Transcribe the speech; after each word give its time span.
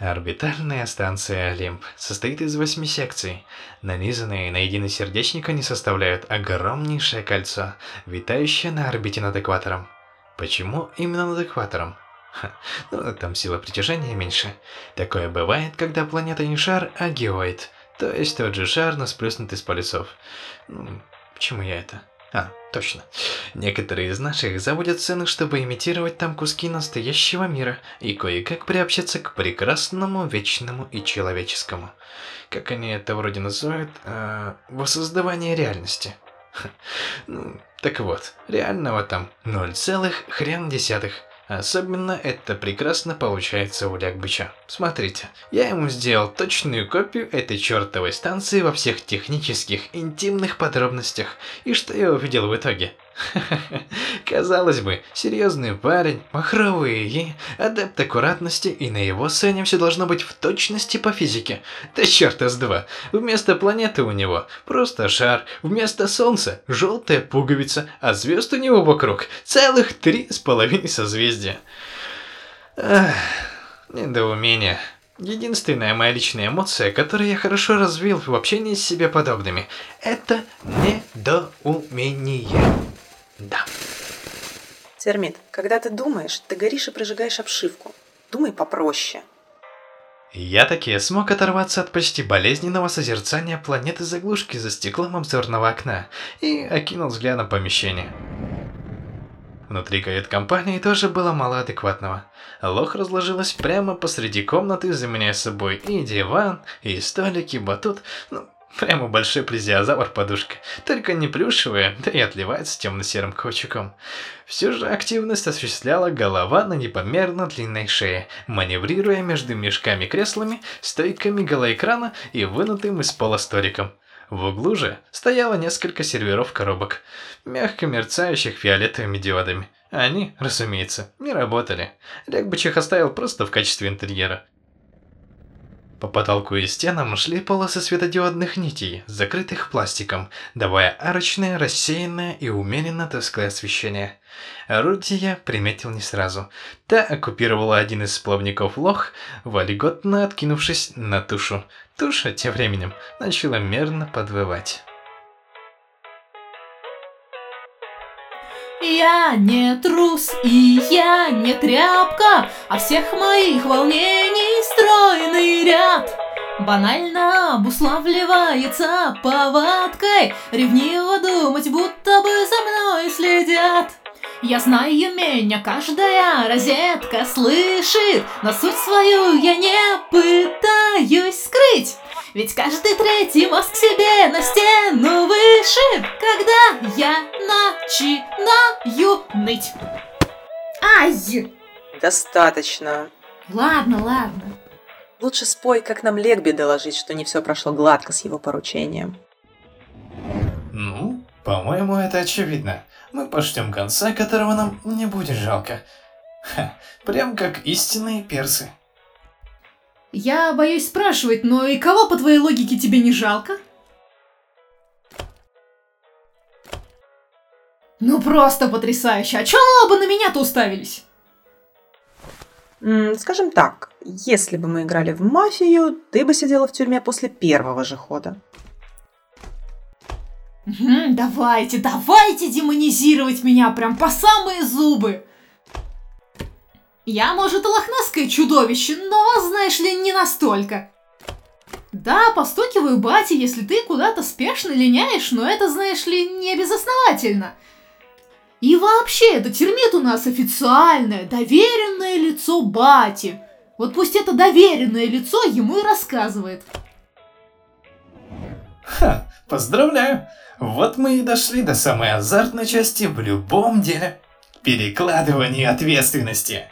Орбитальная 0.00 0.86
станция 0.86 1.52
Олимп 1.52 1.84
состоит 1.94 2.40
из 2.40 2.56
восьми 2.56 2.86
секций. 2.86 3.44
Нанизанные 3.82 4.50
на 4.50 4.64
единый 4.64 4.88
сердечник 4.88 5.50
они 5.50 5.62
составляют 5.62 6.24
огромнейшее 6.30 7.22
кольцо, 7.22 7.74
витающее 8.06 8.72
на 8.72 8.88
орбите 8.88 9.20
над 9.20 9.36
экватором. 9.36 9.88
Почему 10.38 10.88
именно 10.96 11.26
над 11.26 11.46
экватором? 11.46 11.96
Ха, 12.32 12.50
ну, 12.90 13.14
там 13.14 13.34
сила 13.34 13.58
притяжения 13.58 14.14
меньше. 14.14 14.54
Такое 14.96 15.28
бывает, 15.28 15.76
когда 15.76 16.06
планета 16.06 16.46
не 16.46 16.56
шар, 16.56 16.90
а 16.96 17.10
геоид. 17.10 17.68
То 17.98 18.10
есть 18.10 18.38
тот 18.38 18.54
же 18.54 18.64
шар, 18.64 18.96
но 18.96 19.04
сплюснутый 19.04 19.58
с 19.58 19.62
полюсов. 19.62 20.08
Ну, 20.66 21.02
почему 21.34 21.60
я 21.60 21.78
это? 21.78 22.00
А, 22.32 22.50
точно. 22.72 23.02
Некоторые 23.54 24.10
из 24.10 24.20
наших 24.20 24.60
заводят 24.60 25.00
сцены, 25.00 25.26
чтобы 25.26 25.62
имитировать 25.62 26.18
там 26.18 26.34
куски 26.36 26.68
настоящего 26.68 27.44
мира 27.44 27.78
и 27.98 28.14
кое-как 28.14 28.66
приобщаться 28.66 29.18
к 29.18 29.34
прекрасному, 29.34 30.26
вечному 30.26 30.88
и 30.92 31.02
человеческому. 31.02 31.90
Как 32.48 32.70
они 32.70 32.90
это 32.90 33.16
вроде 33.16 33.40
называют? 33.40 33.90
Э, 34.04 34.54
воссоздавание 34.68 35.56
реальности. 35.56 36.14
Ну, 37.26 37.60
так 37.80 38.00
вот, 38.00 38.34
реального 38.48 39.02
там 39.02 39.30
0, 39.44 39.72
хрен 40.28 40.68
десятых. 40.68 41.12
Особенно 41.50 42.12
это 42.12 42.54
прекрасно 42.54 43.16
получается 43.16 43.88
у 43.88 43.96
Лягбыча. 43.96 44.52
Смотрите, 44.68 45.28
я 45.50 45.68
ему 45.68 45.88
сделал 45.88 46.28
точную 46.28 46.88
копию 46.88 47.28
этой 47.32 47.58
чертовой 47.58 48.12
станции 48.12 48.60
во 48.60 48.70
всех 48.70 49.04
технических, 49.04 49.92
интимных 49.92 50.58
подробностях. 50.58 51.38
И 51.64 51.74
что 51.74 51.92
я 51.92 52.12
увидел 52.12 52.46
в 52.46 52.54
итоге? 52.54 52.92
Казалось 54.24 54.80
бы, 54.80 55.02
серьезный 55.12 55.74
парень, 55.74 56.22
махровые 56.32 57.34
адепт 57.58 57.98
аккуратности, 58.00 58.68
и 58.68 58.90
на 58.90 59.04
его 59.04 59.28
сцене 59.28 59.64
все 59.64 59.78
должно 59.78 60.06
быть 60.06 60.22
в 60.22 60.32
точности 60.34 60.96
по 60.96 61.12
физике. 61.12 61.62
Да 61.96 62.04
черт 62.04 62.40
с 62.40 62.56
два. 62.56 62.86
Вместо 63.12 63.54
планеты 63.54 64.02
у 64.02 64.10
него 64.10 64.46
просто 64.66 65.08
шар, 65.08 65.44
вместо 65.62 66.08
солнца 66.08 66.62
желтая 66.68 67.20
пуговица, 67.20 67.88
а 68.00 68.14
звезд 68.14 68.52
у 68.52 68.56
него 68.56 68.82
вокруг 68.82 69.26
целых 69.44 69.92
три 69.94 70.28
с 70.30 70.38
половиной 70.38 70.88
созвездия. 70.88 71.58
Ах, 72.76 73.14
недоумение. 73.88 74.78
Единственная 75.18 75.92
моя 75.92 76.12
личная 76.12 76.48
эмоция, 76.48 76.92
которую 76.92 77.28
я 77.28 77.36
хорошо 77.36 77.76
развил 77.76 78.22
в 78.24 78.34
общении 78.34 78.72
с 78.72 78.82
себе 78.82 79.08
подобными, 79.08 79.68
это 80.00 80.42
недоумение. 80.64 82.48
Да. 83.40 83.64
Термит, 84.98 85.36
когда 85.50 85.78
ты 85.80 85.90
думаешь, 85.90 86.40
ты 86.40 86.56
горишь 86.56 86.88
и 86.88 86.90
прожигаешь 86.90 87.40
обшивку. 87.40 87.94
Думай 88.30 88.52
попроще. 88.52 89.22
Я 90.32 90.64
таки 90.64 90.96
смог 90.98 91.30
оторваться 91.30 91.80
от 91.80 91.90
почти 91.90 92.22
болезненного 92.22 92.86
созерцания 92.88 93.58
планеты 93.58 94.04
заглушки 94.04 94.58
за 94.58 94.70
стеклом 94.70 95.16
обзорного 95.16 95.68
окна 95.68 96.06
и 96.40 96.62
окинул 96.62 97.08
взглядом 97.08 97.48
помещение. 97.48 98.12
Внутри 99.68 100.02
кают-компании 100.02 100.78
тоже 100.78 101.08
было 101.08 101.32
мало 101.32 101.60
адекватного. 101.60 102.24
Лох 102.62 102.94
разложилась 102.94 103.52
прямо 103.52 103.94
посреди 103.94 104.42
комнаты, 104.42 104.92
заменяя 104.92 105.32
собой 105.32 105.76
и 105.76 106.04
диван, 106.04 106.62
и 106.82 107.00
столик, 107.00 107.54
и 107.54 107.58
батут, 107.58 108.02
ну, 108.30 108.48
Прямо 108.78 109.08
большой 109.08 109.42
плезиозавр-подушка, 109.42 110.56
только 110.86 111.12
не 111.12 111.28
плюшевая, 111.28 111.96
да 111.98 112.10
и 112.10 112.20
отливается 112.20 112.78
темно-серым 112.78 113.32
каучуком. 113.32 113.94
Всю 114.46 114.72
же 114.72 114.88
активность 114.88 115.46
осуществляла 115.46 116.10
голова 116.10 116.64
на 116.64 116.74
непомерно 116.74 117.46
длинной 117.46 117.88
шее, 117.88 118.28
маневрируя 118.46 119.22
между 119.22 119.54
мешками-креслами, 119.54 120.62
стойками 120.80 121.42
голоэкрана 121.42 122.12
и 122.32 122.44
вынутым 122.44 123.00
из 123.00 123.12
пола 123.12 123.38
столиком. 123.38 123.92
В 124.30 124.44
углу 124.44 124.76
же 124.76 124.98
стояло 125.10 125.54
несколько 125.54 126.04
серверов 126.04 126.52
коробок, 126.52 127.02
мягко 127.44 127.88
мерцающих 127.88 128.56
фиолетовыми 128.56 129.18
диодами. 129.18 129.68
Они, 129.90 130.36
разумеется, 130.38 131.12
не 131.18 131.32
работали. 131.32 131.92
Легбыч 132.28 132.66
их 132.66 132.76
оставил 132.76 133.10
просто 133.10 133.44
в 133.44 133.50
качестве 133.50 133.88
интерьера. 133.88 134.46
По 136.00 136.08
потолку 136.08 136.56
и 136.56 136.66
стенам 136.66 137.14
шли 137.14 137.40
полосы 137.40 137.82
светодиодных 137.82 138.56
нитей, 138.56 139.04
закрытых 139.06 139.70
пластиком, 139.70 140.30
давая 140.54 140.96
арочное, 140.98 141.58
рассеянное 141.58 142.32
и 142.40 142.48
умеренно 142.48 143.06
тусклое 143.06 143.48
освещение. 143.48 144.18
Орудие 144.66 145.18
я 145.18 145.36
приметил 145.36 145.90
не 145.90 146.00
сразу. 146.00 146.48
Та 146.86 147.02
оккупировала 147.02 147.76
один 147.76 148.02
из 148.02 148.14
сплавников 148.14 148.78
лох, 148.78 149.12
вольготно 149.44 150.24
откинувшись 150.24 150.92
на 150.96 151.20
тушу. 151.20 151.64
Туша, 151.98 152.32
тем 152.32 152.54
временем, 152.54 152.94
начала 153.20 153.58
мерно 153.58 154.06
подвывать. 154.06 154.82
Я 158.82 159.34
не 159.36 159.76
трус 159.76 160.30
и 160.42 160.80
я 160.90 161.28
не 161.28 161.52
тряпка, 161.52 162.48
а 162.68 162.78
всех 162.78 163.12
моих 163.12 163.66
волнений 163.66 164.62
стройный 164.64 165.64
ряд. 165.64 165.79
Банально 166.66 167.54
обуславливается 167.54 169.16
повадкой 169.22 170.34
Ревниво 170.50 171.18
думать, 171.18 171.70
будто 171.70 172.20
бы 172.22 172.46
за 172.46 172.60
мной 172.62 173.10
следят 173.10 173.90
Я 174.42 174.60
знаю, 174.60 174.92
меня 174.92 175.62
каждая 175.64 176.48
розетка 176.48 177.24
слышит 177.24 178.24
Но 178.42 178.52
суть 178.52 178.76
свою 178.76 179.38
я 179.38 179.56
не 179.56 179.74
пытаюсь 180.10 181.44
скрыть 181.44 181.96
ведь 182.32 182.54
каждый 182.54 182.94
третий 182.94 183.46
мозг 183.48 183.74
себе 183.74 184.28
на 184.28 184.40
стену 184.40 185.26
выше, 185.26 186.08
когда 186.20 186.94
я 186.96 187.16
начинаю 187.90 189.24
ныть. 189.34 189.72
Ай! 190.80 191.52
Достаточно. 192.00 193.10
Ладно, 193.52 194.04
ладно. 194.04 194.49
Лучше 195.20 195.44
спой, 195.44 195.82
как 195.82 196.02
нам 196.02 196.16
Легби 196.16 196.50
доложить, 196.52 196.96
что 196.96 197.12
не 197.12 197.24
все 197.24 197.42
прошло 197.42 197.72
гладко 197.72 198.12
с 198.12 198.24
его 198.24 198.38
поручением. 198.38 199.16
Ну, 200.72 201.22
по-моему, 201.44 201.96
это 201.96 202.18
очевидно. 202.18 202.82
Мы 203.12 203.26
пошлем 203.26 203.70
конца, 203.70 204.12
которого 204.12 204.54
нам 204.54 204.80
не 204.84 205.06
будет 205.06 205.36
жалко. 205.36 205.82
Ха, 206.42 206.74
прям 207.04 207.36
как 207.36 207.66
истинные 207.66 208.22
персы. 208.22 208.70
Я 210.12 210.54
боюсь 210.54 210.86
спрашивать, 210.86 211.44
но 211.44 211.66
и 211.66 211.78
кого 211.78 212.08
по 212.08 212.16
твоей 212.16 212.38
логике 212.38 212.78
тебе 212.78 213.00
не 213.00 213.12
жалко? 213.12 213.58
Ну 218.00 218.22
просто 218.22 218.68
потрясающе. 218.68 219.38
А 219.38 219.44
чё 219.44 219.58
оба 219.84 219.98
на 219.98 220.06
меня-то 220.06 220.40
уставились? 220.40 221.04
Скажем 223.18 223.50
так, 223.50 223.90
если 224.04 224.56
бы 224.56 224.66
мы 224.66 224.82
играли 224.82 225.12
в 225.12 225.20
мафию, 225.20 225.98
ты 226.10 226.24
бы 226.24 226.32
сидела 226.32 226.66
в 226.66 226.72
тюрьме 226.72 227.00
после 227.00 227.28
первого 227.28 227.84
же 227.84 227.96
хода. 227.96 228.36
Давайте, 230.64 231.78
давайте 231.78 232.48
демонизировать 232.48 233.42
меня 233.42 233.70
прям 233.70 233.96
по 233.96 234.08
самые 234.08 234.62
зубы. 234.62 235.24
Я, 237.04 237.34
может, 237.34 237.64
и 237.64 237.66
лохнесское 237.66 238.28
чудовище, 238.28 238.96
но, 238.96 239.40
знаешь 239.48 239.80
ли, 239.80 239.96
не 239.96 240.12
настолько. 240.12 240.90
Да, 241.92 242.30
постукиваю 242.36 242.98
бати, 242.98 243.32
если 243.32 243.62
ты 243.62 243.82
куда-то 243.82 244.22
спешно 244.22 244.70
линяешь, 244.70 245.32
но 245.32 245.48
это, 245.48 245.68
знаешь 245.68 246.06
ли, 246.06 246.28
не 246.28 246.56
безосновательно. 246.56 247.54
И 248.60 248.76
вообще, 248.76 249.34
это 249.34 249.50
термит 249.50 249.94
у 249.94 250.00
нас 250.00 250.26
официальное, 250.26 251.24
доверенное 251.24 252.16
лицо 252.16 252.62
бати. 252.62 253.40
Вот 253.78 253.94
пусть 253.94 254.16
это 254.16 254.32
доверенное 254.32 255.06
лицо 255.06 255.42
ему 255.44 255.78
и 255.78 255.82
рассказывает. 255.82 256.62
Ха, 258.84 259.26
поздравляю. 259.48 260.26
Вот 260.58 260.98
мы 260.98 261.16
и 261.16 261.22
дошли 261.22 261.62
до 261.62 261.74
самой 261.74 262.12
азартной 262.12 262.66
части 262.66 263.04
в 263.04 263.18
любом 263.20 263.80
деле. 263.80 264.20
Перекладывание 264.62 265.70
ответственности. 265.70 266.64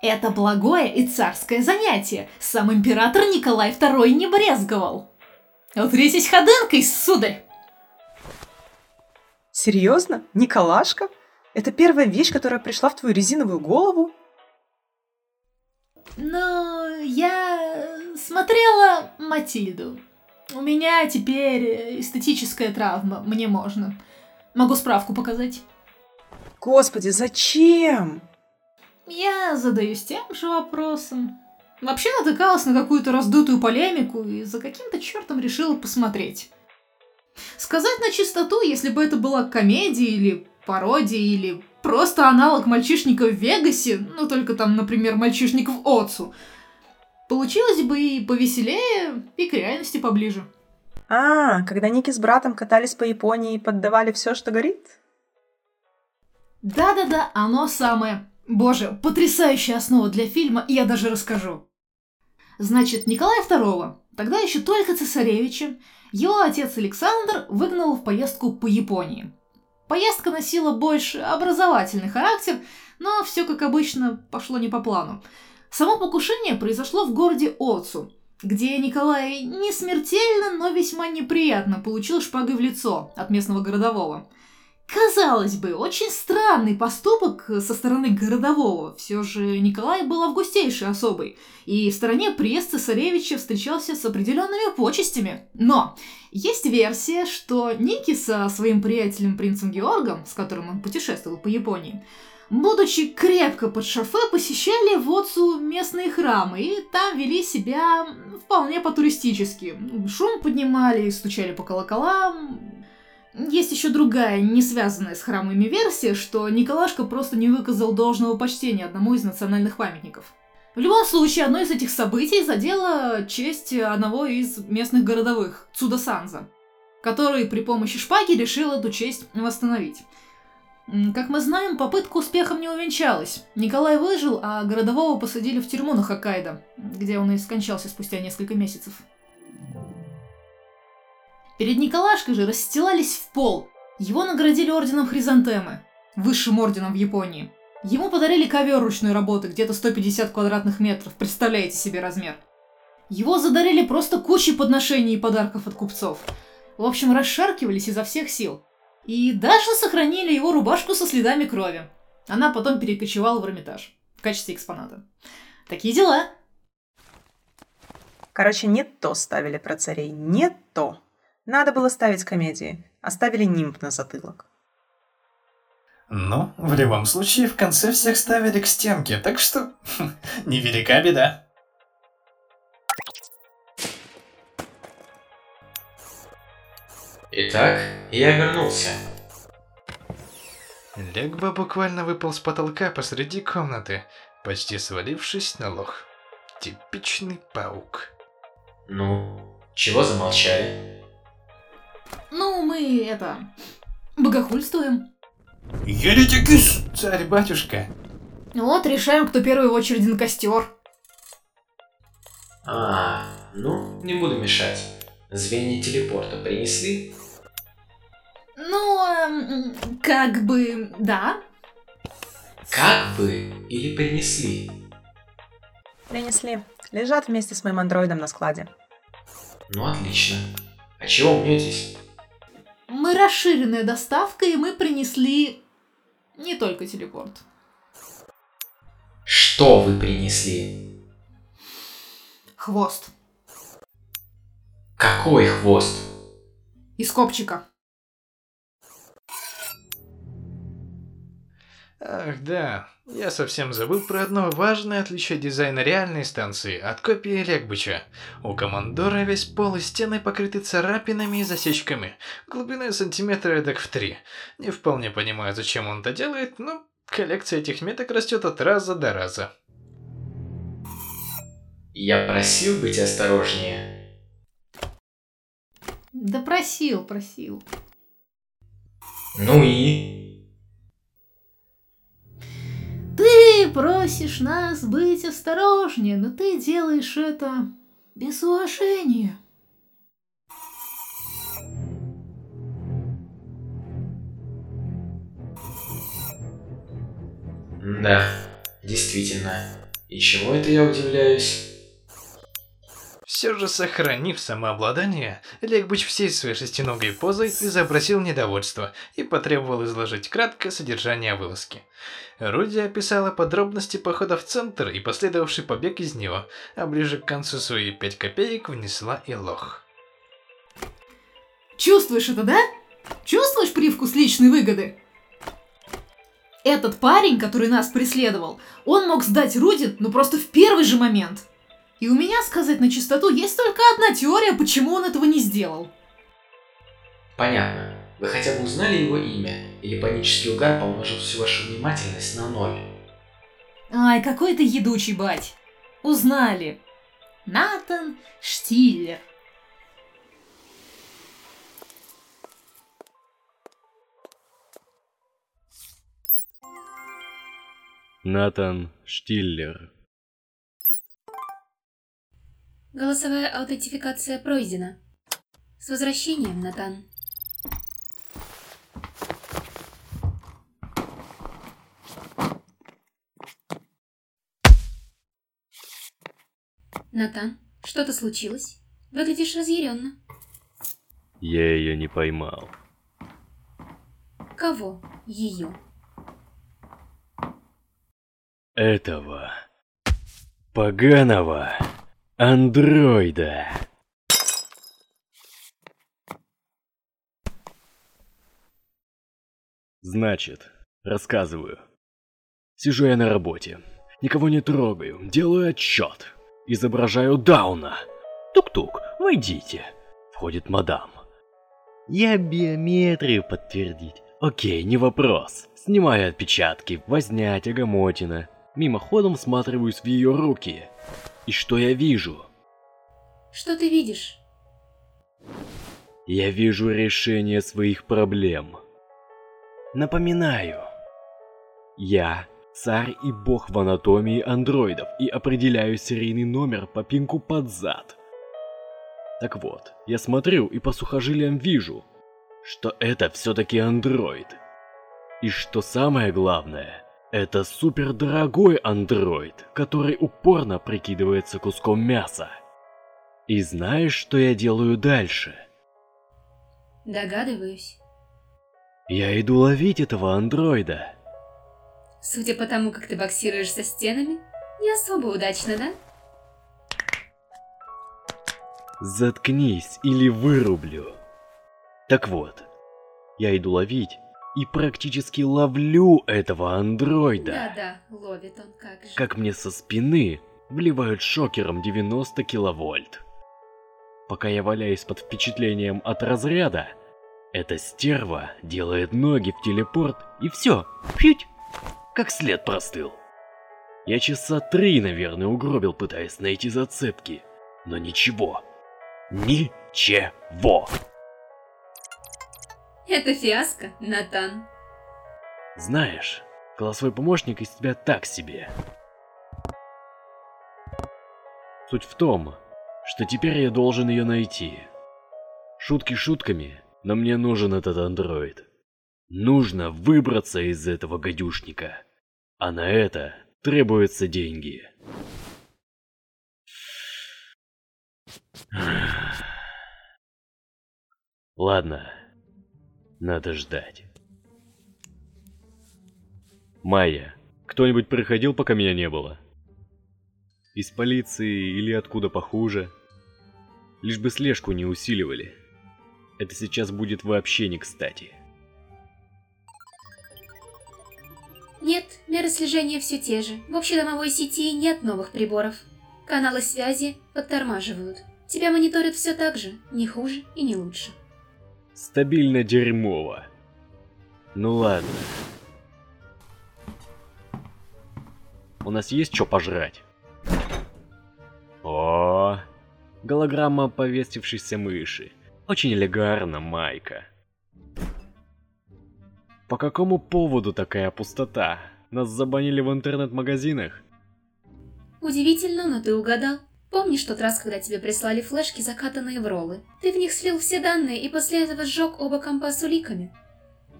Это 0.00 0.30
благое 0.30 0.94
и 0.94 1.06
царское 1.06 1.62
занятие. 1.62 2.30
Сам 2.40 2.72
император 2.72 3.24
Николай 3.24 3.72
II 3.72 4.08
не 4.10 4.26
брезговал. 4.26 5.10
Утритесь 5.74 6.28
ходынкой, 6.28 6.82
сударь! 6.82 7.43
Серьезно? 9.64 10.22
Николашка? 10.34 11.08
Это 11.54 11.72
первая 11.72 12.04
вещь, 12.04 12.30
которая 12.30 12.60
пришла 12.60 12.90
в 12.90 12.96
твою 12.96 13.14
резиновую 13.14 13.60
голову? 13.60 14.10
Ну, 16.18 17.02
я 17.02 17.98
смотрела 18.14 19.12
Матильду. 19.16 19.98
У 20.52 20.60
меня 20.60 21.08
теперь 21.08 21.98
эстетическая 21.98 22.74
травма, 22.74 23.20
мне 23.20 23.48
можно. 23.48 23.94
Могу 24.54 24.74
справку 24.74 25.14
показать. 25.14 25.62
Господи, 26.60 27.08
зачем? 27.08 28.20
Я 29.06 29.56
задаюсь 29.56 30.04
тем 30.04 30.24
же 30.34 30.46
вопросом. 30.46 31.40
Вообще 31.80 32.10
натыкалась 32.18 32.66
на 32.66 32.78
какую-то 32.78 33.12
раздутую 33.12 33.58
полемику 33.62 34.24
и 34.24 34.44
за 34.44 34.60
каким-то 34.60 35.00
чертом 35.00 35.40
решила 35.40 35.74
посмотреть. 35.74 36.50
Сказать 37.56 37.98
на 38.00 38.10
чистоту, 38.10 38.60
если 38.62 38.90
бы 38.90 39.02
это 39.04 39.16
была 39.16 39.44
комедия 39.44 40.06
или 40.06 40.46
пародия 40.66 41.18
или 41.18 41.62
просто 41.82 42.28
аналог 42.28 42.66
мальчишника 42.66 43.26
в 43.26 43.34
Вегасе, 43.34 43.98
ну 43.98 44.28
только 44.28 44.54
там, 44.54 44.76
например, 44.76 45.16
мальчишник 45.16 45.68
в 45.68 45.86
Отцу, 45.86 46.34
получилось 47.28 47.82
бы 47.82 48.00
и 48.00 48.24
повеселее, 48.24 49.22
и 49.36 49.48
к 49.48 49.52
реальности 49.52 49.98
поближе. 49.98 50.44
А, 51.08 51.62
когда 51.62 51.88
Ники 51.88 52.10
с 52.10 52.18
братом 52.18 52.54
катались 52.54 52.94
по 52.94 53.04
Японии 53.04 53.54
и 53.54 53.58
поддавали 53.58 54.12
все, 54.12 54.34
что 54.34 54.50
горит? 54.50 55.00
Да-да-да, 56.62 57.30
оно 57.34 57.68
самое. 57.68 58.30
Боже, 58.48 58.98
потрясающая 59.02 59.76
основа 59.76 60.08
для 60.08 60.26
фильма, 60.26 60.64
я 60.68 60.86
даже 60.86 61.10
расскажу. 61.10 61.68
Значит, 62.58 63.06
Николая 63.06 63.42
II, 63.42 63.96
тогда 64.16 64.38
еще 64.38 64.60
только 64.60 64.96
цесаревича, 64.96 65.76
его 66.12 66.38
отец 66.40 66.76
Александр 66.76 67.46
выгнал 67.48 67.94
в 67.94 68.04
поездку 68.04 68.52
по 68.52 68.66
Японии. 68.66 69.32
Поездка 69.88 70.30
носила 70.30 70.72
больше 70.72 71.18
образовательный 71.18 72.08
характер, 72.08 72.58
но 72.98 73.22
все, 73.24 73.44
как 73.44 73.62
обычно, 73.62 74.24
пошло 74.30 74.58
не 74.58 74.68
по 74.68 74.80
плану. 74.80 75.22
Само 75.70 75.98
покушение 75.98 76.54
произошло 76.54 77.04
в 77.04 77.12
городе 77.12 77.54
Оцу, 77.58 78.12
где 78.42 78.78
Николай 78.78 79.42
не 79.42 79.72
смертельно, 79.72 80.56
но 80.56 80.70
весьма 80.70 81.08
неприятно 81.08 81.80
получил 81.80 82.20
шпагой 82.20 82.54
в 82.54 82.60
лицо 82.60 83.12
от 83.16 83.30
местного 83.30 83.60
городового– 83.60 84.28
Казалось 84.86 85.56
бы, 85.56 85.74
очень 85.74 86.10
странный 86.10 86.74
поступок 86.74 87.46
со 87.48 87.74
стороны 87.74 88.10
городового. 88.10 88.94
Все 88.96 89.22
же 89.22 89.58
Николай 89.58 90.06
был 90.06 90.22
августейшей 90.22 90.88
особой, 90.88 91.38
и 91.64 91.90
в 91.90 91.94
стороне 91.94 92.30
приезд 92.30 92.72
цесаревича 92.72 93.38
встречался 93.38 93.96
с 93.96 94.04
определенными 94.04 94.74
почестями. 94.76 95.48
Но 95.54 95.96
есть 96.30 96.66
версия, 96.66 97.24
что 97.24 97.72
Ники 97.72 98.14
со 98.14 98.48
своим 98.48 98.82
приятелем 98.82 99.38
принцем 99.38 99.70
Георгом, 99.70 100.26
с 100.26 100.34
которым 100.34 100.68
он 100.68 100.80
путешествовал 100.80 101.38
по 101.38 101.48
Японии, 101.48 102.04
будучи 102.50 103.08
крепко 103.08 103.68
под 103.68 103.86
шофе, 103.86 104.18
посещали 104.30 104.96
в 104.96 105.10
Отцу 105.10 105.60
местные 105.60 106.10
храмы 106.10 106.60
и 106.60 106.80
там 106.92 107.16
вели 107.18 107.42
себя 107.42 108.06
вполне 108.44 108.80
по-туристически. 108.80 109.78
Шум 110.08 110.40
поднимали, 110.42 111.08
стучали 111.10 111.52
по 111.52 111.62
колоколам, 111.62 112.83
есть 113.36 113.72
еще 113.72 113.88
другая, 113.88 114.40
не 114.40 114.62
связанная 114.62 115.14
с 115.14 115.22
храмами 115.22 115.64
версия, 115.64 116.14
что 116.14 116.48
Николашка 116.48 117.04
просто 117.04 117.36
не 117.36 117.48
выказал 117.48 117.92
должного 117.92 118.36
почтения 118.36 118.84
одному 118.84 119.14
из 119.14 119.24
национальных 119.24 119.76
памятников. 119.76 120.32
В 120.74 120.80
любом 120.80 121.04
случае, 121.04 121.44
одно 121.44 121.60
из 121.60 121.70
этих 121.70 121.90
событий 121.90 122.44
задело 122.44 123.24
честь 123.28 123.72
одного 123.72 124.26
из 124.26 124.58
местных 124.58 125.04
городовых, 125.04 125.68
Цуда 125.72 125.98
Санза, 125.98 126.48
который 127.02 127.46
при 127.46 127.60
помощи 127.60 127.98
шпаги 127.98 128.32
решил 128.32 128.72
эту 128.72 128.90
честь 128.90 129.26
восстановить. 129.34 130.02
Как 131.14 131.28
мы 131.28 131.40
знаем, 131.40 131.76
попытка 131.76 132.18
успехом 132.18 132.60
не 132.60 132.68
увенчалась. 132.68 133.44
Николай 133.54 133.96
выжил, 133.96 134.40
а 134.42 134.64
городового 134.64 135.18
посадили 135.18 135.60
в 135.60 135.68
тюрьму 135.68 135.94
на 135.94 136.02
Хоккайдо, 136.02 136.62
где 136.76 137.18
он 137.18 137.30
и 137.30 137.38
скончался 137.38 137.88
спустя 137.88 138.20
несколько 138.20 138.54
месяцев. 138.54 138.94
Перед 141.58 141.78
Николашкой 141.78 142.34
же 142.34 142.46
расстилались 142.46 143.14
в 143.16 143.32
пол. 143.32 143.68
Его 143.98 144.24
наградили 144.24 144.70
орденом 144.70 145.06
Хризантемы, 145.06 145.84
высшим 146.16 146.58
орденом 146.58 146.92
в 146.92 146.96
Японии. 146.96 147.52
Ему 147.84 148.10
подарили 148.10 148.48
ковер 148.48 148.80
ручной 148.80 149.12
работы, 149.12 149.48
где-то 149.48 149.72
150 149.72 150.32
квадратных 150.32 150.80
метров, 150.80 151.12
представляете 151.14 151.76
себе 151.76 152.00
размер. 152.00 152.34
Его 153.08 153.38
задарили 153.38 153.86
просто 153.86 154.18
кучей 154.18 154.54
подношений 154.54 155.14
и 155.14 155.18
подарков 155.18 155.66
от 155.66 155.74
купцов. 155.74 156.18
В 156.76 156.84
общем, 156.84 157.14
расшаркивались 157.14 157.86
изо 157.86 158.02
всех 158.02 158.30
сил. 158.30 158.64
И 159.04 159.32
даже 159.32 159.70
сохранили 159.74 160.32
его 160.32 160.50
рубашку 160.50 160.94
со 160.94 161.06
следами 161.06 161.44
крови. 161.44 161.88
Она 162.26 162.50
потом 162.50 162.80
перекочевала 162.80 163.38
в 163.38 163.44
Эрмитаж 163.44 163.94
в 164.16 164.22
качестве 164.22 164.54
экспоната. 164.54 165.04
Такие 165.68 165.94
дела. 165.94 166.30
Короче, 168.32 168.66
не 168.66 168.82
то 168.82 169.14
ставили 169.14 169.58
про 169.58 169.76
царей, 169.76 170.10
не 170.10 170.50
то. 170.72 171.03
Надо 171.46 171.72
было 171.72 171.88
ставить 171.88 172.24
комедии. 172.24 172.84
Оставили 173.00 173.44
нимб 173.44 173.82
на 173.82 173.90
затылок. 173.90 174.46
Ну, 176.08 176.52
в 176.56 176.74
любом 176.74 177.06
случае, 177.06 177.48
в 177.48 177.56
конце 177.56 177.92
всех 177.92 178.16
ставили 178.16 178.60
к 178.60 178.66
стенке, 178.66 179.18
так 179.18 179.38
что 179.38 179.72
невелика 180.46 181.02
беда. 181.02 181.46
Итак, 187.30 187.80
я 188.12 188.36
вернулся. 188.36 188.90
Легба 190.96 191.50
буквально 191.50 192.04
выпал 192.04 192.32
с 192.32 192.38
потолка 192.38 192.90
посреди 192.90 193.40
комнаты, 193.40 194.04
почти 194.44 194.78
свалившись 194.78 195.58
на 195.58 195.74
лох. 195.74 196.04
Типичный 196.60 197.40
паук. 197.52 198.10
Ну, 198.88 199.58
чего 199.74 200.04
замолчали? 200.04 200.83
Мы 202.84 203.06
это... 203.06 203.38
богохульствуем. 204.18 205.08
Еретикис, 205.86 206.84
царь-батюшка. 206.94 207.86
Вот, 208.52 208.84
решаем, 208.84 209.26
кто 209.26 209.42
первый 209.42 209.70
в 209.70 209.72
очереди 209.72 210.06
на 210.06 210.18
костер. 210.18 210.68
А, 212.66 213.24
ну, 213.54 214.02
не 214.02 214.14
буду 214.14 214.38
мешать. 214.38 214.84
Звенья 215.30 215.82
телепорта 215.82 216.36
принесли? 216.42 217.14
Ну, 218.56 219.06
эм, 219.06 219.74
как 220.02 220.44
бы, 220.44 220.92
да. 220.98 221.40
Как 222.68 223.16
бы 223.16 223.50
или 223.70 223.96
принесли? 223.96 224.70
Принесли. 226.10 226.62
Лежат 226.92 227.28
вместе 227.28 227.54
с 227.54 227.64
моим 227.64 227.78
андроидом 227.78 228.18
на 228.18 228.26
складе. 228.26 228.68
Ну, 229.70 229.86
отлично. 229.86 230.36
А 230.98 231.06
чего 231.06 231.40
мнетесь? 231.40 231.96
Мы 232.94 233.12
расширенная 233.14 233.82
доставка, 233.82 234.46
и 234.46 234.54
мы 234.54 234.72
принесли 234.72 235.64
не 236.36 236.54
только 236.54 236.86
телепорт. 236.86 237.40
Что 239.24 239.80
вы 239.80 239.98
принесли? 239.98 241.02
Хвост. 242.54 243.06
Какой 244.96 245.48
хвост? 245.48 245.96
Из 246.96 247.10
копчика. 247.10 247.66
Ах 252.06 252.42
да, 252.42 252.86
я 253.06 253.30
совсем 253.30 253.72
забыл 253.72 254.02
про 254.02 254.24
одно 254.24 254.50
важное 254.50 255.00
отличие 255.00 255.38
дизайна 255.38 255.80
реальной 255.80 256.26
станции 256.26 256.78
от 256.78 257.00
копии 257.00 257.42
Легбыча. 257.42 258.02
У 258.42 258.54
Командора 258.54 259.22
весь 259.22 259.46
пол 259.46 259.76
и 259.76 259.80
стены 259.80 260.20
покрыты 260.20 260.60
царапинами 260.60 261.38
и 261.38 261.44
засечками, 261.44 262.18
глубиной 262.46 262.92
сантиметра 262.92 263.54
эдак 263.54 263.78
в 263.78 263.88
три. 263.88 264.18
Не 264.58 264.70
вполне 264.70 265.10
понимаю, 265.10 265.54
зачем 265.54 265.86
он 265.86 266.00
это 266.00 266.12
делает, 266.12 266.58
но 266.58 266.84
коллекция 267.06 267.60
этих 267.60 267.80
меток 267.80 268.10
растет 268.10 268.44
от 268.44 268.60
раза 268.60 268.94
до 268.94 269.14
раза. 269.14 269.56
Я 271.94 272.26
просил 272.26 272.82
быть 272.82 272.98
осторожнее. 272.98 274.20
Да 276.12 276.42
просил, 276.42 277.02
просил. 277.02 277.62
Ну 279.38 279.62
и... 279.64 280.23
Ты 283.54 283.68
просишь 283.68 284.40
нас 284.40 284.82
быть 284.82 285.24
осторожнее, 285.24 286.16
но 286.16 286.30
ты 286.30 286.60
делаешь 286.60 287.16
это 287.16 287.68
без 288.16 288.42
уважения. 288.42 289.36
Да, 298.02 298.28
действительно. 298.82 299.52
И 300.08 300.18
чему 300.18 300.52
это 300.54 300.70
я 300.70 300.82
удивляюсь? 300.82 301.73
Все 303.34 303.52
же 303.58 303.66
сохранив 303.66 304.38
самообладание, 304.38 305.42
Легбыч 305.60 306.06
всей 306.06 306.30
своей 306.30 306.54
шестиногой 306.54 307.10
позой 307.12 307.48
изобразил 307.48 308.20
недовольство 308.20 308.92
и 309.16 309.24
потребовал 309.24 309.82
изложить 309.84 310.28
краткое 310.28 310.70
содержание 310.70 311.34
вылазки. 311.34 311.82
Руди 312.38 312.78
описала 312.78 313.32
подробности 313.32 313.96
похода 313.96 314.36
в 314.36 314.44
центр 314.44 314.88
и 314.88 315.00
последовавший 315.00 315.64
побег 315.64 315.98
из 315.98 316.14
него, 316.14 316.46
а 316.76 316.86
ближе 316.86 317.18
к 317.18 317.24
концу 317.24 317.58
свои 317.58 317.90
пять 317.90 318.16
копеек 318.16 318.68
внесла 318.68 319.20
и 319.26 319.34
лох. 319.34 319.82
Чувствуешь 321.76 322.28
это, 322.28 322.44
да? 322.44 322.60
Чувствуешь 323.24 323.72
привкус 323.72 324.14
личной 324.14 324.48
выгоды? 324.48 324.96
Этот 326.62 327.00
парень, 327.00 327.40
который 327.40 327.66
нас 327.66 327.88
преследовал, 327.88 328.60
он 328.84 329.08
мог 329.08 329.24
сдать 329.24 329.56
Руди, 329.56 329.96
ну 329.98 330.12
просто 330.12 330.38
в 330.38 330.46
первый 330.46 330.84
же 330.84 330.98
момент. 330.98 331.40
И 332.04 332.08
у 332.08 332.14
меня, 332.14 332.42
сказать 332.42 332.80
на 332.80 332.90
чистоту, 332.90 333.30
есть 333.30 333.56
только 333.56 333.80
одна 333.94 334.14
теория, 334.14 334.52
почему 334.52 334.92
он 334.92 335.06
этого 335.06 335.24
не 335.24 335.38
сделал. 335.38 335.90
Понятно. 337.34 337.94
Вы 338.20 338.26
хотя 338.26 338.58
бы 338.58 338.64
узнали 338.64 338.96
его 338.96 339.16
имя? 339.16 339.70
Или 339.80 339.98
панический 340.02 340.52
угар 340.52 340.78
помножил 340.78 341.16
всю 341.16 341.40
вашу 341.40 341.66
внимательность 341.66 342.36
на 342.36 342.50
ноль? 342.50 342.78
Ай, 343.90 344.22
какой 344.22 344.54
ты 344.54 344.64
едучий, 344.64 345.14
бать. 345.14 345.54
Узнали. 346.02 346.78
Натан 347.46 348.18
Штиллер. 348.42 349.18
Натан 358.24 358.92
Штиллер. 359.06 359.93
Голосовая 362.94 363.48
аутентификация 363.48 364.38
пройдена. 364.38 365.00
С 365.80 365.88
возвращением, 365.88 366.60
Натан. 366.60 367.02
Натан, 377.10 377.58
что-то 377.84 378.12
случилось? 378.12 378.80
Выглядишь 379.10 379.56
разъяренно. 379.56 380.12
Я 381.40 381.74
ее 381.74 381.96
не 381.96 382.06
поймал. 382.06 382.70
Кого? 384.56 385.02
Ее. 385.26 385.76
Этого 388.76 389.50
поганого 390.72 391.72
андроида. 392.36 393.68
Значит, 400.02 400.70
рассказываю. 401.04 401.78
Сижу 402.74 403.06
я 403.06 403.16
на 403.16 403.28
работе, 403.28 403.80
никого 404.20 404.48
не 404.48 404.60
трогаю, 404.60 405.20
делаю 405.30 405.70
отчет, 405.70 406.26
изображаю 406.66 407.38
Дауна. 407.38 407.96
Тук-тук, 408.52 409.00
войдите. 409.20 409.84
Входит 410.32 410.68
мадам. 410.68 411.10
Я 412.08 412.36
биометрию 412.36 413.44
подтвердить. 413.48 414.22
Окей, 414.40 414.82
не 414.82 414.96
вопрос. 414.96 415.68
Снимаю 415.76 416.30
отпечатки, 416.30 417.02
возня, 417.06 417.58
тягомотина. 417.60 418.48
Мимоходом 418.74 419.36
всматриваюсь 419.36 420.00
в 420.00 420.04
ее 420.06 420.34
руки. 420.34 420.88
И 421.46 421.52
что 421.52 421.76
я 421.76 421.92
вижу? 421.92 422.46
Что 423.52 423.76
ты 423.76 423.88
видишь? 423.88 424.38
Я 426.26 426.50
вижу 426.50 426.90
решение 426.90 427.60
своих 427.60 428.04
проблем. 428.04 428.78
Напоминаю. 429.92 430.80
Я 431.98 432.46
царь 432.72 433.14
и 433.22 433.30
бог 433.30 433.70
в 433.70 433.78
анатомии 433.78 434.42
андроидов 434.42 435.06
и 435.20 435.28
определяю 435.28 435.96
серийный 435.98 436.44
номер 436.44 436.86
по 436.86 437.04
пинку 437.04 437.38
под 437.38 437.68
зад. 437.68 438.16
Так 439.40 439.62
вот, 439.62 439.92
я 440.06 440.18
смотрю 440.18 440.66
и 440.66 440.78
по 440.78 440.92
сухожилиям 440.92 441.58
вижу, 441.58 442.04
что 442.64 442.96
это 442.98 443.28
все-таки 443.30 443.78
андроид. 443.78 444.48
И 445.42 445.50
что 445.50 445.82
самое 445.82 446.32
главное, 446.32 447.03
это 447.34 447.64
супер 447.64 448.12
дорогой 448.12 448.76
андроид, 448.76 449.66
который 449.74 450.16
упорно 450.20 450.78
прикидывается 450.78 451.58
куском 451.58 452.00
мяса. 452.00 452.48
И 453.48 453.60
знаешь, 453.60 454.14
что 454.14 454.38
я 454.38 454.54
делаю 454.54 454.96
дальше? 454.96 455.56
Догадываюсь. 457.04 457.98
Я 459.08 459.40
иду 459.40 459.58
ловить 459.58 459.98
этого 459.98 460.34
андроида. 460.34 461.12
Судя 462.22 462.54
по 462.54 462.66
тому, 462.66 462.92
как 462.92 463.08
ты 463.08 463.16
боксируешь 463.16 463.72
со 463.72 463.82
стенами, 463.82 464.38
не 464.80 464.92
особо 464.92 465.26
удачно, 465.26 465.76
да? 465.76 465.92
Заткнись 469.00 469.98
или 470.04 470.28
вырублю. 470.28 471.16
Так 472.08 472.28
вот, 472.28 472.62
я 473.40 473.56
иду 473.56 473.72
ловить 473.72 474.20
и 474.56 474.66
практически 474.66 475.42
ловлю 475.42 476.22
этого 476.26 476.74
андроида. 476.74 477.52
Да-да, 477.52 478.16
ловит 478.16 478.58
он 478.58 478.72
как 478.78 479.02
же. 479.02 479.14
Как 479.16 479.36
мне 479.36 479.52
со 479.52 479.70
спины 479.70 480.40
вливают 480.68 481.22
шокером 481.22 481.82
90 481.82 482.42
киловольт. 482.44 483.24
Пока 484.28 484.48
я 484.48 484.62
валяюсь 484.62 485.04
под 485.04 485.18
впечатлением 485.20 486.00
от 486.04 486.22
разряда, 486.22 486.88
эта 487.52 487.78
стерва 487.78 488.50
делает 488.62 489.12
ноги 489.12 489.52
в 489.52 489.62
телепорт 489.62 490.16
и 490.40 490.48
все, 490.48 490.86
пьють, 491.18 491.46
как 492.14 492.30
след 492.30 492.64
простыл. 492.64 493.12
Я 494.06 494.18
часа 494.18 494.60
три, 494.60 495.00
наверное, 495.00 495.46
угробил, 495.46 495.94
пытаясь 495.94 496.38
найти 496.38 496.68
зацепки, 496.68 497.42
но 497.86 497.96
ничего. 497.96 498.62
Ничего. 499.30 500.86
Это 503.08 503.34
фиаско, 503.34 503.92
Натан. 504.00 504.66
Знаешь, 505.76 506.42
голосовой 506.78 507.14
помощник 507.14 507.60
из 507.60 507.68
тебя 507.70 507.94
так 507.94 508.24
себе. 508.24 508.70
Суть 511.90 512.04
в 512.04 512.14
том, 512.14 512.54
что 513.04 513.24
теперь 513.26 513.58
я 513.58 513.70
должен 513.70 514.08
ее 514.08 514.24
найти. 514.24 514.78
Шутки 515.78 516.14
шутками, 516.14 516.82
но 517.02 517.14
мне 517.14 517.36
нужен 517.36 517.74
этот 517.74 517.98
андроид. 517.98 518.64
Нужно 519.28 519.90
выбраться 519.90 520.60
из 520.60 520.88
этого 520.88 521.18
гадюшника. 521.18 522.02
А 522.58 522.72
на 522.72 522.88
это 522.88 523.34
требуются 523.62 524.28
деньги. 524.28 524.82
Ладно, 531.56 532.10
надо 533.20 533.52
ждать. 533.52 534.04
Майя, 536.82 537.34
кто-нибудь 537.66 538.08
приходил, 538.08 538.54
пока 538.54 538.74
меня 538.74 538.94
не 538.94 539.08
было? 539.08 539.40
Из 540.74 540.90
полиции 540.90 541.78
или 541.78 541.92
откуда 541.92 542.28
похуже? 542.28 542.90
Лишь 544.02 544.18
бы 544.18 544.30
слежку 544.30 544.72
не 544.72 544.84
усиливали. 544.84 545.54
Это 546.38 546.54
сейчас 546.54 546.90
будет 546.90 547.24
вообще 547.24 547.68
не 547.68 547.78
кстати. 547.78 548.34
Нет, 551.80 552.04
меры 552.28 552.48
слежения 552.48 552.98
все 552.98 553.18
те 553.18 553.40
же. 553.42 553.60
В 553.68 553.76
общедомовой 553.76 554.30
сети 554.30 554.72
нет 554.72 555.02
новых 555.02 555.32
приборов. 555.32 555.76
Каналы 556.26 556.60
связи 556.60 557.16
подтормаживают. 557.34 558.18
Тебя 558.48 558.70
мониторят 558.70 559.14
все 559.14 559.34
так 559.34 559.56
же, 559.56 559.74
не 559.92 560.06
хуже 560.06 560.44
и 560.56 560.64
не 560.64 560.76
лучше. 560.76 561.10
Стабильно 561.94 562.64
дерьмово. 562.64 563.46
Ну 564.56 564.74
ладно. 564.74 565.08
У 568.84 568.90
нас 568.90 569.12
есть 569.12 569.32
что 569.32 569.46
пожрать? 569.46 570.02
О, 571.84 572.58
голограмма 573.22 573.88
повесившейся 573.88 574.76
мыши. 574.76 575.30
Очень 575.68 575.92
элегантно, 575.92 576.58
Майка. 576.58 577.24
По 579.68 579.76
какому 579.78 580.18
поводу 580.18 580.72
такая 580.72 581.12
пустота? 581.12 581.78
Нас 582.10 582.28
забанили 582.28 582.80
в 582.80 582.92
интернет-магазинах? 582.92 584.02
Удивительно, 585.20 585.88
но 585.88 586.02
ты 586.02 586.14
угадал. 586.14 586.58
Помнишь 586.94 587.24
тот 587.24 587.40
раз, 587.40 587.58
когда 587.58 587.80
тебе 587.80 587.98
прислали 587.98 588.40
флешки, 588.40 588.80
закатанные 588.80 589.40
в 589.40 589.46
роллы? 589.48 589.82
Ты 590.00 590.12
в 590.12 590.16
них 590.16 590.30
слил 590.30 590.60
все 590.60 590.78
данные 590.78 591.20
и 591.20 591.28
после 591.28 591.64
этого 591.64 591.84
сжег 591.84 592.20
оба 592.20 592.38
компа 592.38 592.70
с 592.70 592.84
уликами. 592.84 593.34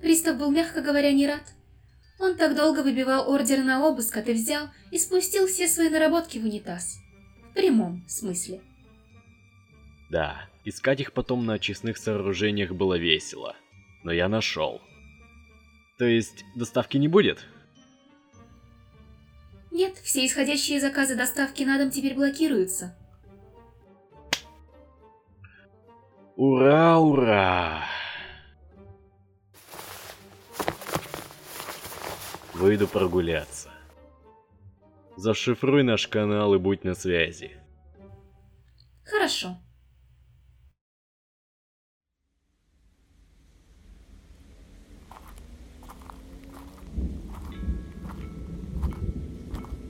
Пристав 0.01 0.39
был, 0.39 0.53
мягко 0.53 0.81
говоря, 0.81 1.11
не 1.11 1.27
рад. 1.27 1.43
Он 2.21 2.37
так 2.37 2.55
долго 2.55 2.85
выбивал 2.85 3.29
ордер 3.29 3.65
на 3.65 3.85
обыск, 3.85 4.17
а 4.17 4.23
ты 4.23 4.33
взял 4.33 4.69
и 4.93 4.99
спустил 4.99 5.49
все 5.49 5.67
свои 5.67 5.89
наработки 5.89 6.39
в 6.39 6.45
унитаз. 6.45 7.01
В 7.51 7.55
прямом 7.55 8.05
смысле. 8.07 8.61
Да, 10.09 10.49
искать 10.65 11.01
их 11.01 11.15
потом 11.15 11.47
на 11.47 11.55
очистных 11.55 11.99
сооружениях 11.99 12.71
было 12.71 12.97
весело. 12.97 13.57
Но 14.05 14.13
я 14.13 14.29
нашел. 14.29 14.81
То 15.99 16.05
есть, 16.05 16.45
доставки 16.55 16.97
не 16.97 17.09
будет? 17.09 17.45
Нет, 19.75 19.99
все 19.99 20.25
исходящие 20.25 20.81
заказы 20.81 21.17
доставки 21.17 21.65
на 21.65 21.79
дом 21.79 21.91
теперь 21.91 22.15
блокируются. 22.15 22.97
Ура, 26.37 27.01
ура! 27.01 27.85
Выйду 32.55 32.87
прогуляться. 32.87 33.73
Зашифруй 35.17 35.83
наш 35.83 36.07
канал 36.07 36.55
и 36.55 36.59
будь 36.59 36.85
на 36.85 36.95
связи. 36.95 37.51
Хорошо. 39.05 39.59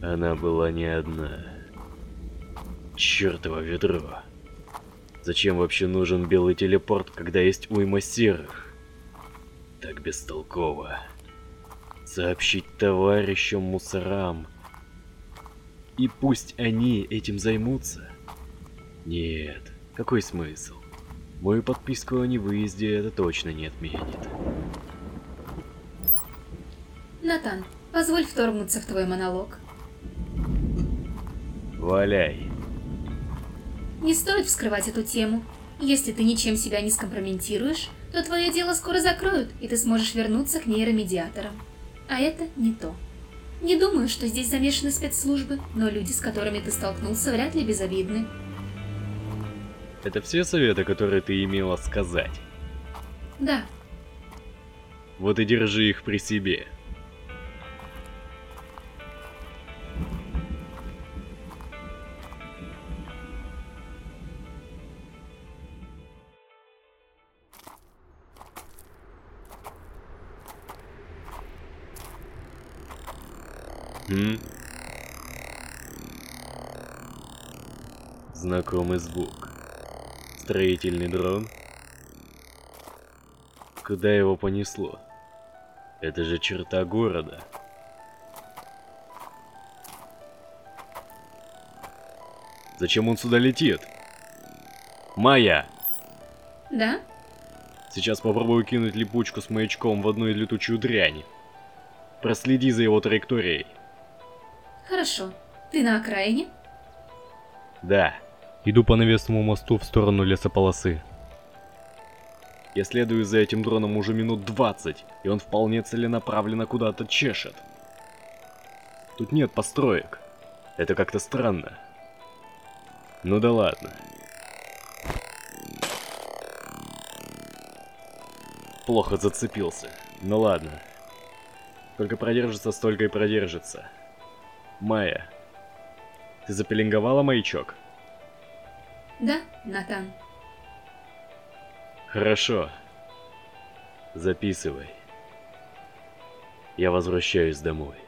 Она 0.04 0.34
была 0.34 0.70
не 0.70 0.84
одна. 0.84 1.46
Чёртово 2.94 3.60
ведро. 3.60 4.20
Зачем 5.22 5.56
вообще 5.56 5.86
нужен 5.86 6.28
белый 6.28 6.54
телепорт, 6.54 7.10
когда 7.10 7.40
есть 7.40 7.70
уйма 7.70 8.02
серых? 8.02 8.74
Так 9.80 10.02
бестолково. 10.02 11.00
Сообщить 12.04 12.66
товарищам 12.76 13.62
мусорам. 13.62 14.46
И 15.96 16.08
пусть 16.08 16.54
они 16.58 17.00
этим 17.04 17.38
займутся. 17.38 18.06
Нет, 19.06 19.72
какой 19.94 20.20
смысл? 20.20 20.74
Мою 21.40 21.62
подписку 21.62 22.20
о 22.20 22.26
невыезде 22.26 22.94
это 22.94 23.10
точно 23.10 23.54
не 23.54 23.68
отменит. 23.68 24.28
Натан, 27.22 27.64
позволь 27.90 28.26
вторгнуться 28.26 28.82
в 28.82 28.84
твой 28.84 29.06
монолог. 29.06 29.58
Валяй. 31.84 32.50
Не 34.00 34.14
стоит 34.14 34.46
вскрывать 34.46 34.88
эту 34.88 35.02
тему. 35.02 35.44
Если 35.78 36.12
ты 36.12 36.24
ничем 36.24 36.56
себя 36.56 36.80
не 36.80 36.90
скомпрометируешь, 36.90 37.90
то 38.10 38.24
твое 38.24 38.50
дело 38.50 38.72
скоро 38.72 39.00
закроют, 39.00 39.50
и 39.60 39.68
ты 39.68 39.76
сможешь 39.76 40.14
вернуться 40.14 40.60
к 40.60 40.66
нейромедиаторам. 40.66 41.52
А 42.08 42.20
это 42.20 42.44
не 42.56 42.72
то. 42.72 42.94
Не 43.60 43.76
думаю, 43.76 44.08
что 44.08 44.26
здесь 44.26 44.48
замешаны 44.48 44.90
спецслужбы, 44.92 45.60
но 45.74 45.90
люди, 45.90 46.12
с 46.12 46.20
которыми 46.20 46.60
ты 46.60 46.70
столкнулся, 46.70 47.32
вряд 47.32 47.54
ли 47.54 47.64
безобидны. 47.64 48.26
Это 50.04 50.22
все 50.22 50.44
советы, 50.44 50.84
которые 50.84 51.20
ты 51.20 51.44
имела 51.44 51.76
сказать? 51.76 52.40
Да, 53.38 53.62
Вот 55.18 55.38
и 55.38 55.44
держи 55.44 55.90
их 55.90 56.02
при 56.02 56.16
себе. 56.16 56.66
Знакомый 78.32 78.98
звук. 78.98 79.48
Строительный 80.38 81.08
дрон? 81.08 81.48
Куда 83.82 84.14
его 84.14 84.36
понесло? 84.36 85.00
Это 86.00 86.24
же 86.24 86.38
черта 86.38 86.84
города. 86.84 87.42
Зачем 92.78 93.08
он 93.08 93.16
сюда 93.16 93.38
летит? 93.38 93.80
Майя! 95.16 95.66
да? 96.70 97.00
Сейчас 97.90 98.20
попробую 98.20 98.64
кинуть 98.64 98.94
липучку 98.94 99.40
с 99.40 99.50
маячком 99.50 100.02
в 100.02 100.08
одну 100.08 100.26
летучую 100.26 100.78
дрянь. 100.78 101.24
Проследи 102.22 102.70
за 102.70 102.82
его 102.82 103.00
траекторией. 103.00 103.66
Хорошо. 104.88 105.32
Ты 105.70 105.82
на 105.82 105.96
окраине? 105.96 106.48
Да. 107.82 108.14
Иду 108.64 108.84
по 108.84 108.96
навесному 108.96 109.42
мосту 109.42 109.78
в 109.78 109.84
сторону 109.84 110.24
лесополосы. 110.24 111.02
Я 112.74 112.84
следую 112.84 113.24
за 113.24 113.38
этим 113.38 113.62
дроном 113.62 113.96
уже 113.96 114.14
минут 114.14 114.44
20, 114.44 115.04
и 115.22 115.28
он 115.28 115.38
вполне 115.38 115.82
целенаправленно 115.82 116.66
куда-то 116.66 117.06
чешет. 117.06 117.54
Тут 119.16 119.32
нет 119.32 119.52
построек. 119.52 120.18
Это 120.76 120.94
как-то 120.94 121.18
странно. 121.18 121.78
Ну 123.22 123.38
да 123.38 123.52
ладно. 123.52 123.90
Плохо 128.86 129.16
зацепился. 129.16 129.88
Ну 130.20 130.40
ладно. 130.40 130.70
Только 131.96 132.16
продержится, 132.16 132.72
столько 132.72 133.04
и 133.04 133.08
продержится. 133.08 133.88
Майя, 134.80 135.28
ты 136.46 136.52
запеленговала 136.52 137.22
маячок? 137.22 137.74
Да, 139.20 139.40
Натан. 139.64 140.12
Хорошо. 142.08 142.70
Записывай. 144.14 144.88
Я 146.76 146.90
возвращаюсь 146.90 147.58
домой. 147.58 148.03